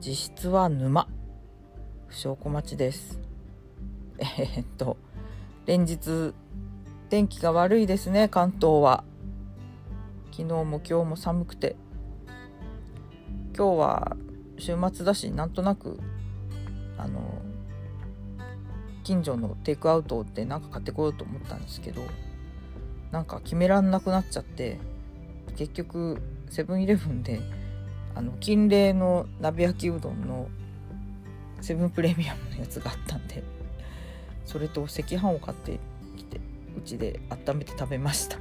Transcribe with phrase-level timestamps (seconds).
[0.00, 1.08] 実質は沼。
[2.06, 3.20] 不祥小町です。
[4.18, 4.96] えー、っと
[5.66, 6.32] 連日
[7.10, 9.04] 天気が悪いですね関東は。
[10.30, 11.76] 昨日も今日も寒くて。
[13.54, 14.16] 今日は
[14.56, 16.00] 週末だしなんとなく
[16.96, 17.42] あの
[19.04, 22.00] 近所のテイクアウトで何か買ってこようと思ったんですけど
[23.10, 24.78] なんか決めらんなくなっちゃって
[25.56, 27.40] 結局セブンイレブンで
[28.14, 30.48] あの金麗の鍋焼きうどんの
[31.60, 33.42] セブンプレミアムのやつがあったんで
[34.44, 35.78] それと赤飯を買って
[36.16, 36.40] きて
[36.76, 38.38] うちで温めて食べました。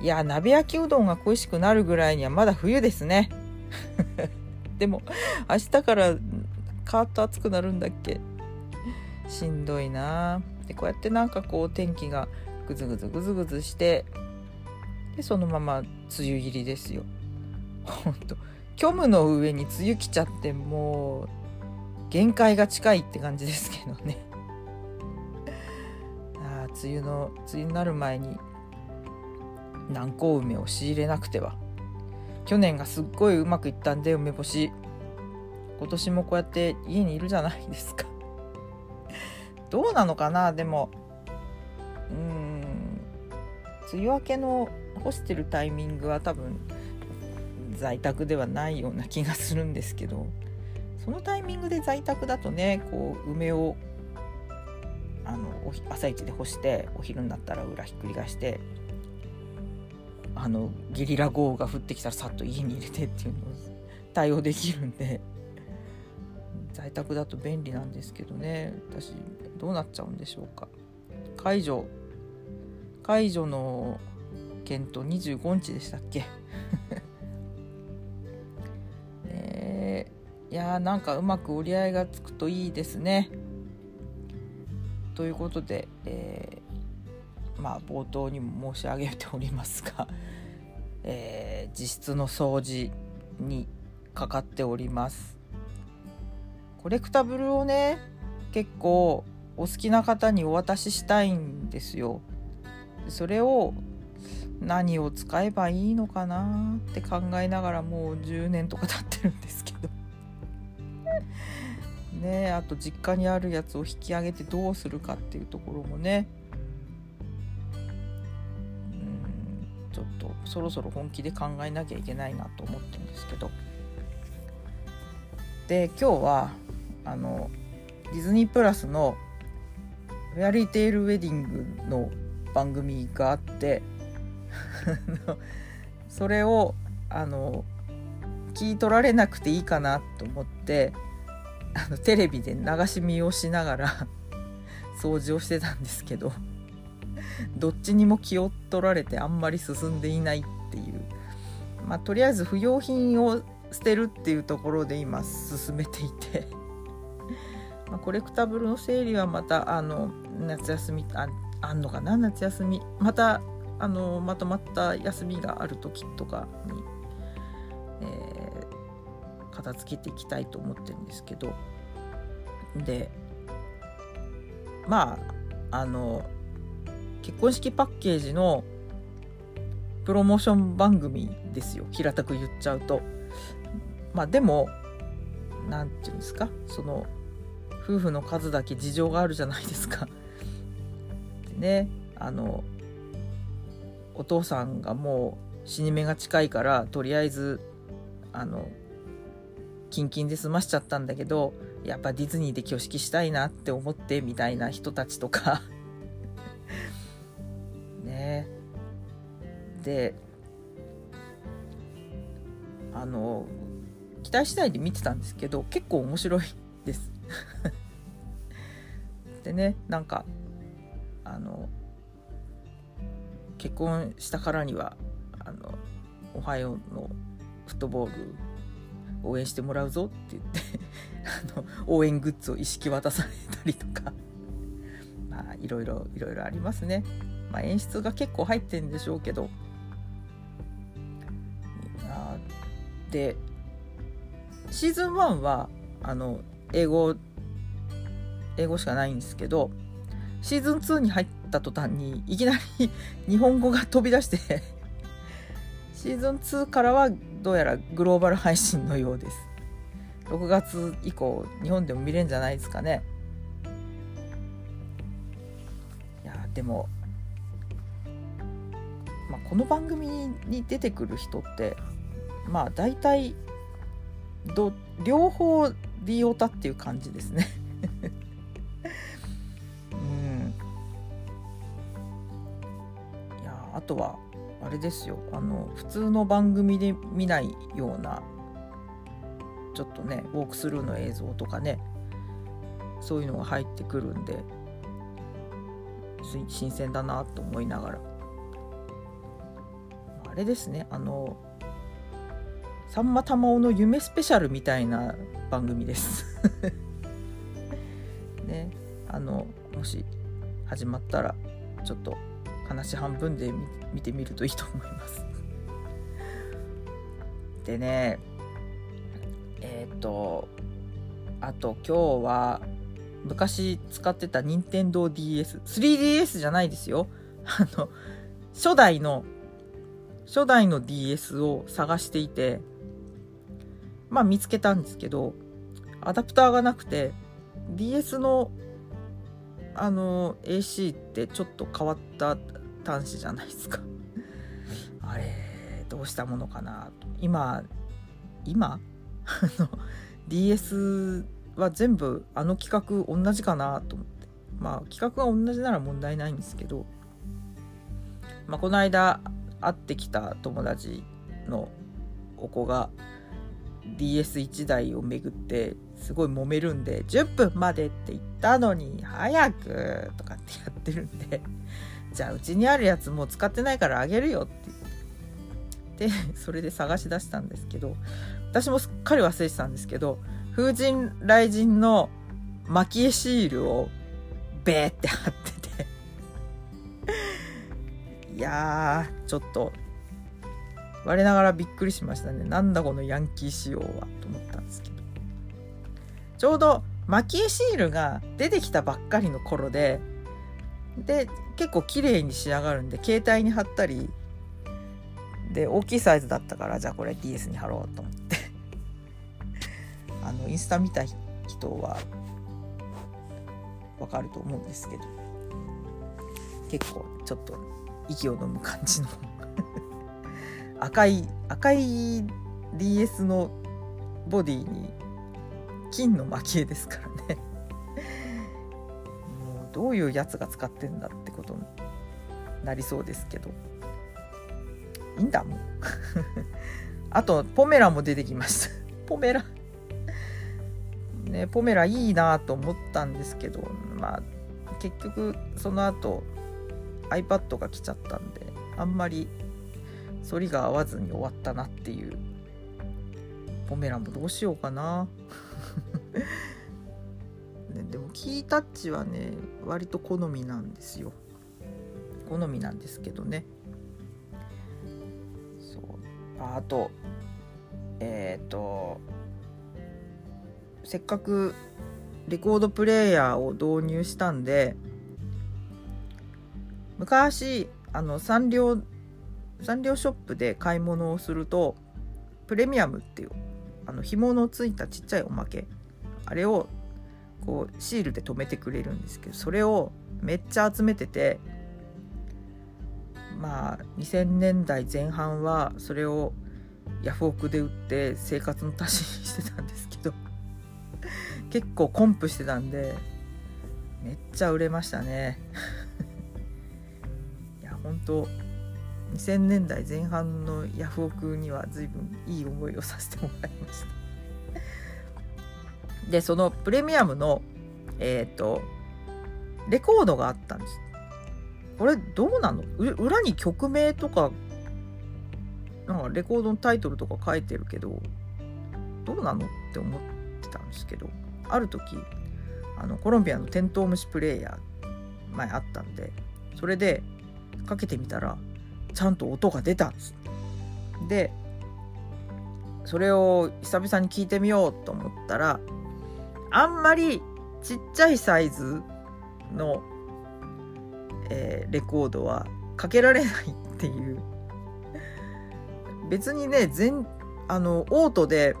[0.00, 3.28] いや鍋焼きうどんが恋しくなるぐらいにはまだ冬ですね。
[4.78, 5.02] でも
[5.48, 6.14] 明日から
[6.84, 8.20] カーッと暑くなるんだっけ？
[9.28, 12.28] しんどいなでこうやってなんかこう天気が
[12.66, 14.04] ぐずぐずぐずぐずして
[15.16, 15.88] でそのまま梅
[16.20, 17.02] 雨入りですよ。
[17.84, 18.36] ほんと
[18.76, 21.28] 虚無の上に梅雨来ちゃってもう
[22.10, 24.18] 限界が近いって感じですけどね。
[26.42, 28.36] あ梅雨の梅雨になる前に
[29.88, 31.56] 南高梅を仕入れなくては。
[32.46, 34.72] 去年がすっごいうまくいったんで梅干し。
[35.78, 38.06] 今年もこうやって家にいるじゃないですか。
[39.70, 40.52] どうなのかな？
[40.52, 40.90] でも
[42.10, 43.00] うん。
[43.92, 44.68] 梅雨明けの
[45.02, 46.58] 干してるタイミングは多分
[47.80, 50.26] 在宅ではないような気がするんですけど
[51.04, 53.74] そのタイミングで在宅だとねこう梅を
[55.24, 55.48] あの
[55.88, 58.60] 朝一で干してお昼になったら裏ひっくり返して
[60.34, 63.42] あのゲリラ豪雨が降ってきたらさっと家に入れてっていうのを
[64.12, 65.20] 対応できるんで
[66.72, 68.72] 在宅だと便利なんですけどね。
[68.90, 69.12] 私
[69.58, 70.68] どうなっちゃうんでしょうか。
[71.36, 71.84] 解除
[73.02, 73.98] 解除の
[74.64, 76.24] 検討25日でしたっけ？
[80.50, 83.30] いやーなんかうまく折り合いがつくといいですね。
[85.14, 90.08] ということで、えー、まあ冒頭にも申し上げておりますが、
[91.04, 92.90] えー、実質の掃除
[93.38, 93.68] に
[94.12, 95.38] かかっております。
[96.82, 97.98] コレクタブルをね
[98.50, 99.22] 結構
[99.56, 102.22] お好きな方にお渡ししたいんですよ。
[103.06, 103.72] それを
[104.60, 109.99] 何を使えばいいのかなって考えながらもう10年とか経ってるんですけど。
[112.20, 116.28] ねあと実家にあるやつを引き上げてどうするかっていうところもね。
[118.92, 123.50] うんちょっとそろそろ本気で考えなきゃいけないなと思ってるんですけど。
[125.66, 126.50] で今日は
[127.04, 127.48] あの
[128.12, 129.16] ディズニープラスの
[130.34, 132.10] 「フェアリーテイルウェディング」の
[132.52, 133.82] 番組があって
[136.08, 136.74] それを
[137.08, 137.64] あの
[138.54, 140.92] 聞い取られなくていいかなと思って
[141.74, 144.06] あのテレビで流し見をしながら
[145.00, 146.32] 掃除をしてたんですけど
[147.56, 151.00] どっちにも気を取られてあんまり進んでいないっていう。
[151.86, 153.42] まあとりあえず不要品を
[153.72, 156.46] 捨てるっていうところで今進めていて。
[157.90, 161.26] ま、コレクタブルの整理はまたあの夏休みあ
[161.60, 162.80] あんのかな夏休み。
[162.98, 163.40] また
[163.78, 166.82] あのまとまった休みがある時とかに、
[169.50, 171.52] 片付けていきたいと思ってるんですけど
[172.76, 173.10] で
[174.88, 175.18] ま
[175.70, 176.24] ああの
[177.22, 178.64] 結婚式パッケージの
[180.04, 183.02] プロモーション番組ですよ平たく言っちゃうと。
[184.14, 184.68] まあでも
[185.68, 186.48] 何て言うんですか？
[186.66, 187.06] その
[187.84, 190.08] 夫婦の数だけ事情があるじゃないですか。
[191.60, 192.64] でねあの
[194.14, 197.60] お父さんがもう死に目が近いからとりあえず
[198.32, 198.68] あの
[199.90, 201.52] キンキンで済ましちゃったんだけど
[201.84, 205.62] やっぱディズニーで挙式したいなって思ってみたいな人たちとか。
[208.04, 208.46] ね。
[209.82, 210.14] で
[212.92, 213.46] あの
[214.22, 216.42] 期待次第で見てたんですけど結構面白い
[216.84, 217.10] です。
[219.42, 220.24] でねなんか
[221.24, 221.68] あの
[223.56, 224.96] 結婚したからには
[225.38, 225.78] あの
[226.34, 227.10] 「おはよう」の
[227.66, 228.34] フットボール
[229.22, 230.60] 応援してもらうぞって言って
[231.56, 234.12] あの応援グッズを意識渡されたりとか。
[235.28, 237.04] まあいろいろいろいろありますね、
[237.52, 239.48] まあ、演出が結構入ってんでしょうけど。
[243.10, 243.36] で
[244.70, 245.68] シーズン1は
[246.02, 246.40] あの
[246.72, 247.14] 英語
[248.56, 249.70] 英語しかないんですけど
[250.42, 252.90] シーズン2に入った途端にいきなり
[253.28, 254.38] 日本語が飛び出して
[255.94, 259.36] シーズン2からはどうやらグローバル配信のようです。
[260.26, 263.02] 6月以降日本でも見れるんじゃないですかね。
[266.22, 266.88] いやでも、
[269.30, 270.06] まあ、この番組
[270.46, 271.76] に出てくる人って
[272.48, 273.34] まあ大体
[274.54, 274.72] ど
[275.02, 275.72] 両方
[276.04, 277.48] リオタっていう感じですね。
[279.92, 280.54] うん。
[283.42, 284.18] いやあとは
[284.62, 285.18] あれですよ。
[285.32, 288.22] あの普通の番組で見ないような
[289.74, 291.78] ちょっとねウォークスルーの映像とかね
[293.00, 294.36] そういうのが入ってくるんで
[296.48, 297.98] 新鮮だなと思いながら。
[300.30, 300.86] あれですね。
[300.90, 301.36] あの
[302.88, 305.14] さんま玉緒の夢スペシャルみたいな
[305.50, 306.24] 番組です。
[308.46, 308.70] ね。
[309.08, 309.46] あの
[309.76, 310.04] もし
[310.66, 311.34] 始まったら
[311.84, 312.16] ちょっと
[312.70, 313.52] 話半分で
[313.92, 315.26] 見てみるといいと思います。
[317.66, 318.20] でね
[319.60, 320.46] えっ、ー、と
[321.40, 322.60] あと今日は
[323.24, 327.08] 昔使ってた任天堂 d s 3DS じゃないですよ。
[327.44, 327.88] あの
[328.54, 329.24] 初代の
[330.26, 332.60] 初代の DS を探していて
[334.10, 335.34] まあ見つけたんですけど
[336.00, 337.12] アダプターがなくて
[337.70, 338.52] DS の
[339.74, 342.36] あの AC ってちょっと変わった
[342.90, 343.80] 端子じゃないですか。
[345.02, 345.24] あれ
[345.88, 347.06] どうしたものかなと。
[347.18, 347.62] 今
[348.44, 348.80] 今
[350.28, 351.24] DS
[351.56, 354.28] は全部あの企画同じかなと思って。
[354.58, 356.84] まあ企画が同じなら問題ないんですけど、
[358.46, 359.20] まあ、この間
[359.60, 361.02] 会ってきた友達
[361.48, 361.68] の
[362.36, 362.90] お子が
[363.96, 371.40] DS1 台を巡ってすごい揉めるんで10分までって言ったのに早くとかってやってるんで。
[372.14, 377.96] じゃあうちにあるやつもう使ってないからあげるよって言って それで探し出したんですけど
[378.50, 380.18] 私もすっかり忘れてたんですけど
[380.56, 382.10] 風神雷神の
[382.68, 383.88] 蒔絵シールを
[384.64, 385.86] ベーって貼ってて
[388.36, 389.72] いやーちょっと
[391.04, 392.44] 我ながらびっくりしましたね。
[392.44, 393.84] なんだこのヤンキー仕様は
[394.20, 395.00] と思ったんですけど。
[396.36, 400.00] ちょうど蒔絵シールが出てきたばっかりの頃で
[401.04, 404.08] で結構綺麗に仕上がるんで携帯に貼ったり
[405.52, 408.36] で大きいサイズだったからじゃあこれ DS に貼ろうと思って。
[410.22, 411.16] あのインスタ見た人
[411.78, 411.98] は
[413.98, 415.02] わかると思うんですけど。
[416.70, 417.58] 結構ちょっと
[418.08, 419.08] 息を飲む感じの。
[420.78, 422.24] 赤い赤い
[422.74, 423.50] DS の
[424.28, 424.92] ボディに
[425.90, 427.49] 金の蒔絵ですからね。
[429.80, 431.62] どういうやつが使ってんだってことに
[432.62, 433.48] なりそうですけど。
[435.16, 435.60] いいんだもん。
[437.08, 438.74] あとポメラも出てきました
[439.08, 439.42] ポメラ。
[441.24, 443.60] ねポメラいいなと思ったんですけど
[443.98, 444.22] まあ
[444.80, 446.22] 結局その後
[447.08, 449.28] iPad が来ちゃったんであんまり
[450.28, 452.18] 反りが合わずに終わったなっていう。
[453.66, 455.06] ポメラもどうしようかな。
[457.82, 459.32] ね、でもキータッチはね
[459.64, 461.12] 割と好みなんですよ。
[462.28, 463.44] 好みなんですけどね。
[465.58, 465.82] そう。
[466.38, 466.90] あと
[468.00, 469.00] えっ、ー、と
[470.84, 471.54] せっかく
[472.28, 474.76] レコードプレーヤーを導入したんで
[476.98, 478.78] 昔あのサンリオ
[479.62, 481.74] サンリオショップで買い物をすると
[482.46, 483.30] プレミアムっていう
[483.86, 485.66] あの紐のついたちっちゃいおまけ
[486.24, 486.68] あれを
[487.44, 489.92] こうシールで留めてくれるんですけどそれを
[490.22, 491.40] めっちゃ集めてて
[493.38, 496.32] まあ2000年代前半はそれを
[497.02, 500.12] ヤフオクで売って生活の足しにしてたんですけど
[501.50, 502.94] 結構コンプしてたんで
[504.02, 505.38] めっちゃ売れましたね。
[507.60, 508.26] いや本当
[509.14, 513.99] 2000年代前半のヤフオクには随分いい思いをさせてもらいました。
[516.08, 517.42] でそのプレミアムの
[517.98, 518.62] えっ、ー、と
[519.68, 520.80] レコードがあったんです。
[521.78, 522.62] これどうなの？
[522.78, 524.30] 裏に曲名とか
[525.86, 528.00] なんかレコードのタイトルとか書いてるけど
[529.04, 529.46] どうなの？
[529.46, 530.00] って思っ
[530.42, 531.08] てたんですけど
[531.48, 531.96] ある時
[532.78, 536.12] あのコロンビアのテントウムシプレイヤー前あったんで
[536.58, 537.02] それで
[537.66, 538.36] かけてみたら
[538.94, 540.14] ちゃんと音が出たんです。
[541.08, 541.30] で
[542.84, 545.60] それを久々に聞いてみようと思ったら
[546.50, 547.22] あんまり
[547.62, 548.82] ちっちゃいサイズ
[549.54, 549.82] の、
[551.30, 553.30] えー、レコードはかけられない
[553.74, 554.20] っていう。
[556.08, 557.06] 別にね全
[557.46, 558.56] あのオートで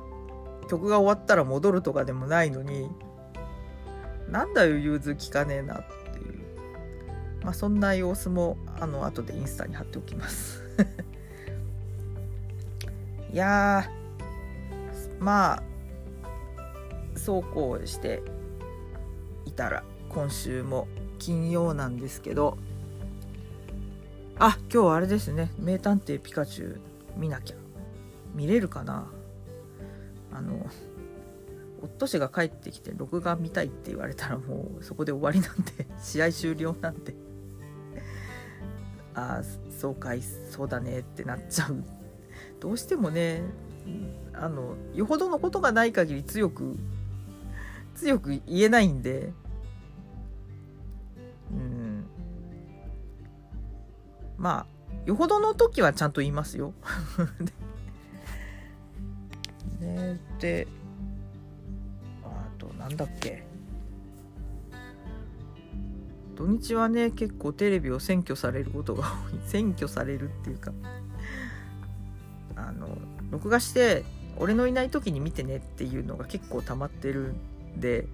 [0.68, 2.88] 曲が終わったら戻るとかでもないのに
[4.28, 6.38] なんだよ融通聞かねえなっていう。
[7.42, 10.62] まあそんな様子もあの後でインスタに貼っておきます。
[13.32, 13.90] いや
[15.18, 15.62] まあ
[17.16, 18.22] そうこうして
[19.44, 20.88] いたら今週も
[21.18, 22.56] 金曜なんですけど。
[24.42, 26.80] あ今日はあれですね「名探偵ピカチュウ」
[27.18, 27.56] 見なきゃ。
[28.34, 29.10] 見れるかな？
[30.32, 30.64] あの
[31.82, 37.14] 夫氏が帰ってきて録画見たいって言われたらもうそこで終わりなんで 試合終了なんで。
[39.14, 41.84] ああそうかいそうだねってなっちゃう。
[42.60, 43.42] どうしてもね
[44.32, 46.76] あのよほどのことがない限り強く
[48.00, 49.32] 強く言えないんで。
[51.52, 52.06] うん。
[54.38, 54.66] まあ
[55.04, 56.72] よほどの時はちゃんと言いますよ。
[59.80, 60.66] ねで
[62.22, 63.44] あとなんだっけ。
[66.36, 69.40] 土日はね結構テレビを占拠されることが多い。
[69.46, 70.72] 占拠されるっていうか。
[72.56, 72.96] あの
[73.30, 74.04] 録画して
[74.38, 77.36] 俺のいない時に見てねっていうのが結構溜まってるん
[77.76, 78.06] で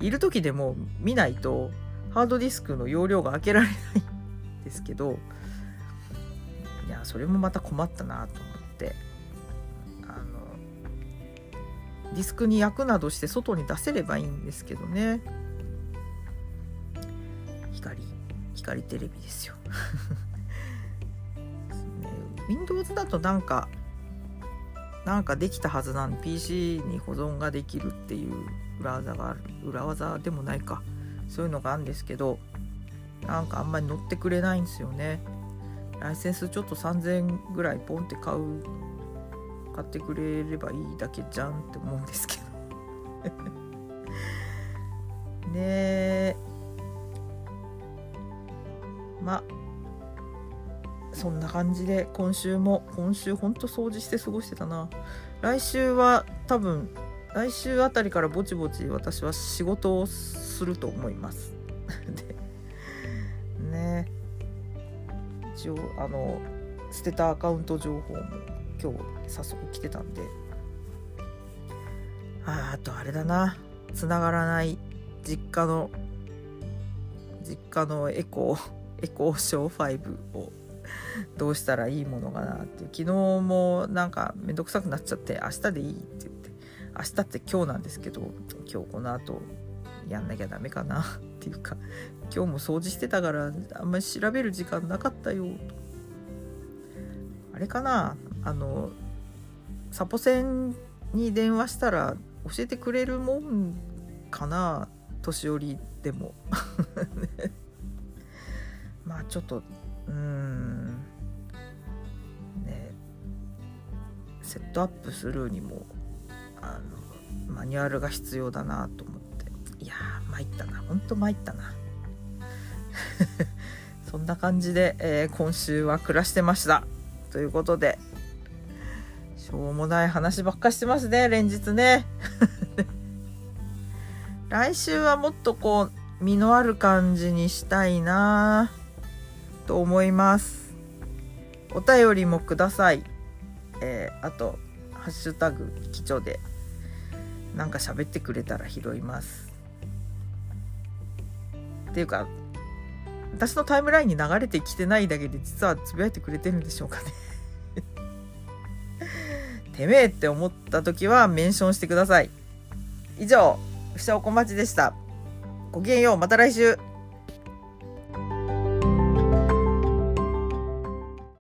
[0.00, 1.70] いる時でも見ないと
[2.10, 3.76] ハードディスクの容量が開けられない
[4.62, 5.18] んですけど
[6.86, 8.94] いやそれもまた困ったなと思って
[10.02, 10.12] あ
[12.08, 15.20] のディスクに焼くなどして外に出せればいいんですけどね。
[17.72, 17.98] 光
[18.54, 19.54] 光テレビですよ。
[22.00, 22.10] ね、
[22.48, 23.68] Windows だとなんか
[25.04, 28.34] なんかできたはずなん PC に保存ができるっていう
[28.80, 30.82] 裏技がある裏技でもないか。
[31.28, 32.40] そういうのがあるんですけど
[33.26, 35.20] なんかあんまり乗ってくれないんですよね。
[36.00, 38.62] ライセンスちょっと3000円ぐらいポンって買う
[39.74, 42.42] 買ってくれればいいだけじゃんって思うんですけど。
[45.52, 46.36] ねえ。
[49.22, 49.42] まあ
[51.20, 54.88] そんな感じで今週も今週ほんと掃除して過ごしてたな。
[55.42, 56.88] 来週は多分
[57.34, 61.52] 来週あたりからぼちぼち私は仕事をすると思います。
[63.60, 64.10] でね。
[65.54, 66.40] 一応あの
[66.90, 68.20] 捨てたアカウント情報も
[68.82, 68.98] 今日
[69.28, 70.22] 早速来てたんで。
[72.46, 73.58] ああとあれだな。
[73.92, 74.78] つながらない
[75.22, 75.90] 実家の
[77.42, 78.72] 実家のエコー
[79.02, 80.50] エコーショー5を
[81.36, 83.04] どうしたらいいものかなって昨日
[83.40, 86.40] もなんかめんどくさくなっちゃって明日でいいって言って。
[86.92, 88.20] 明日って今日なんですけど
[88.70, 89.40] 今日この後
[90.08, 91.04] やんなきゃダメかなっ
[91.38, 91.76] ていうか
[92.34, 95.46] 今日も掃除してたからあんまり調べる時間なかったよ。
[97.54, 98.16] あれかな？
[98.42, 98.90] あの
[99.92, 100.74] サポセン
[101.14, 103.74] に電話したら教えてくれるもん
[104.30, 104.88] かな？
[105.22, 106.34] 年寄りでも。
[109.06, 109.62] まあちょっと
[110.08, 110.69] うん。
[114.50, 115.86] セットアップするにも
[116.60, 116.80] あ
[117.46, 119.30] のマニュアルが必要だなと思って。
[119.78, 120.78] いやー参ったな。
[120.80, 121.72] ほんと参ったな。
[124.10, 126.82] そんな感じで、えー、今週は暮らしてました。
[127.30, 128.00] ということで
[129.36, 132.04] しょうもない話ばっかしてますね連日ね。
[134.50, 138.72] 来週はもっとこう実のある感じにしたいな
[139.68, 140.74] と思います。
[141.72, 143.04] お便りもください。
[143.82, 144.58] えー、あと
[144.92, 146.40] ハッシュタグ基調で
[147.56, 149.52] なんか喋ってくれたら拾います
[151.90, 152.26] っていうか
[153.32, 157.04] 私のタイムラインに流れてきてないだけで実はつぶやいてくれてるんでしょうかね
[159.76, 162.30] てめえって思った時はメンションしてください
[163.20, 163.58] 以上、
[163.94, 164.94] ふしおこまちでした。
[165.72, 166.78] ごきげんよう、また来週。